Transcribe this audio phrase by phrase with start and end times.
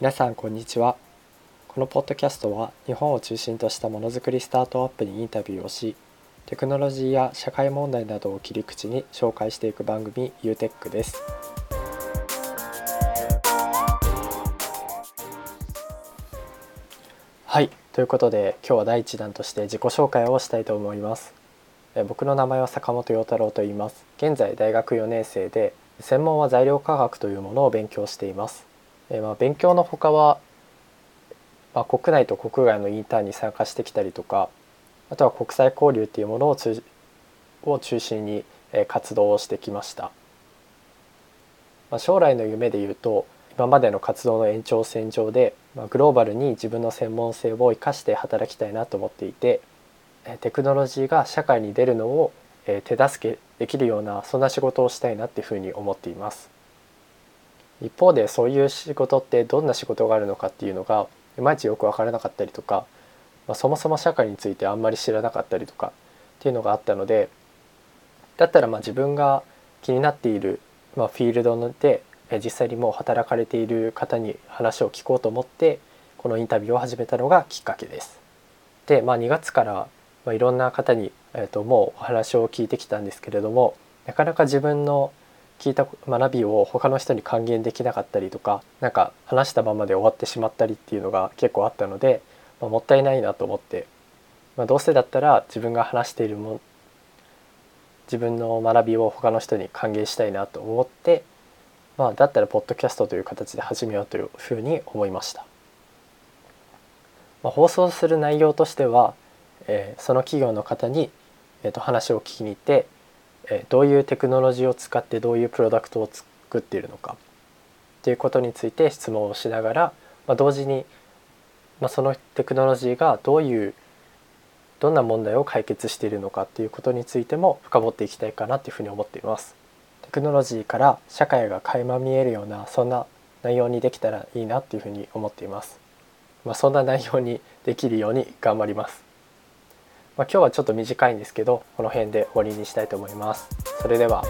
[0.00, 0.96] 皆さんこんにちは。
[1.68, 5.94] このポッドキャストは日本を中心としたものづくりスタートアップにインタビューをし
[6.46, 11.22] テクノロジーや社会問題などを切り口に紹介していく番組 UTech です。
[17.44, 17.68] はい。
[17.92, 21.34] ということで今日は第1弾として自己紹介をしたいと思います。
[22.08, 24.02] 僕の名前は坂本陽太郎と言います。
[24.16, 28.69] 現在大学4年生で専門は材料科学というものを勉強しています。
[29.10, 30.38] えまあ、勉強のほかは、
[31.74, 34.48] まあ、国内と国外のインターンに参加してきたりとか
[35.10, 36.82] あとは国際交流っていうものをつ
[37.64, 38.44] を中心に
[38.86, 40.12] 活動をしてきました、
[41.90, 49.60] まあ、将来の夢でいうと今までの活動の延長線上で、まあ、グローバルに自分の専門性を生かして働きたいなと思っていて
[50.40, 52.32] テクノロジーが社会に出るのを
[52.64, 56.59] 手助けできるようなそんな仕事をしたいなっていうふうに思っています。
[57.82, 61.06] 一方でそういう仕事ってどんな仕事があるのかっていうのが
[61.38, 62.86] いまいちよく分からなかったりとか、
[63.48, 65.92] まあ、そもそも社会についてあんまり知らなかったりとかっ
[66.40, 67.28] ていうのがあったので
[68.36, 69.42] だったらまあ自分が
[69.82, 70.60] 気になっている、
[70.96, 72.02] まあ、フィールドで
[72.42, 75.80] 実際にもう働かれている方に話を聞こうと思って
[76.16, 78.20] このインタビューを始めたのがきっかけです。
[78.86, 79.72] で、まあ、2月から、
[80.24, 83.74] まあ、いろんな方に、えー、ともうお話を聞いてきたんですけれども
[84.06, 85.12] なかなか自分の
[85.60, 92.22] 聞いた学びを他の人に還元できなかったりとか何か話したままで終わってしまったりっていうのが結構あったので、
[92.60, 93.86] まあ、もったいないなと思って、
[94.56, 96.60] まあ、どうせだったら自分が話しているも
[98.06, 101.22] 自分の学びを他の人に還元したいなと思って、
[101.98, 105.44] まあ、だったらポッドキャストという形で始めようというふうに思いました。
[107.42, 109.14] まあ、放送する内容としては、
[109.66, 111.10] えー、その企業の方に、
[111.62, 112.86] えー、と話を聞きに行って
[113.48, 117.16] えどういうテクノロジーを使ってどういうプロダクトを作っているのか
[118.00, 119.92] っていうことについて質問をしながら、
[120.26, 120.84] まあ、同時に、
[121.80, 123.74] まあ、そのテクノロジーがどういう
[124.80, 129.54] どんな問題を解決しているのかっていうことについても深掘っていきたいかなっていうふうに思っています。
[130.02, 133.06] テクノロジーから社会が垣間見えるようなそんな
[133.42, 135.78] 内容にできたらいいなっていうふうに思っています。
[136.44, 139.09] まあ、そんな内容にできるように頑張ります。
[140.20, 143.48] まあ、今日はちょっと短いんですけどこの辺で終わりにしたいと思います。
[143.80, 144.22] それでは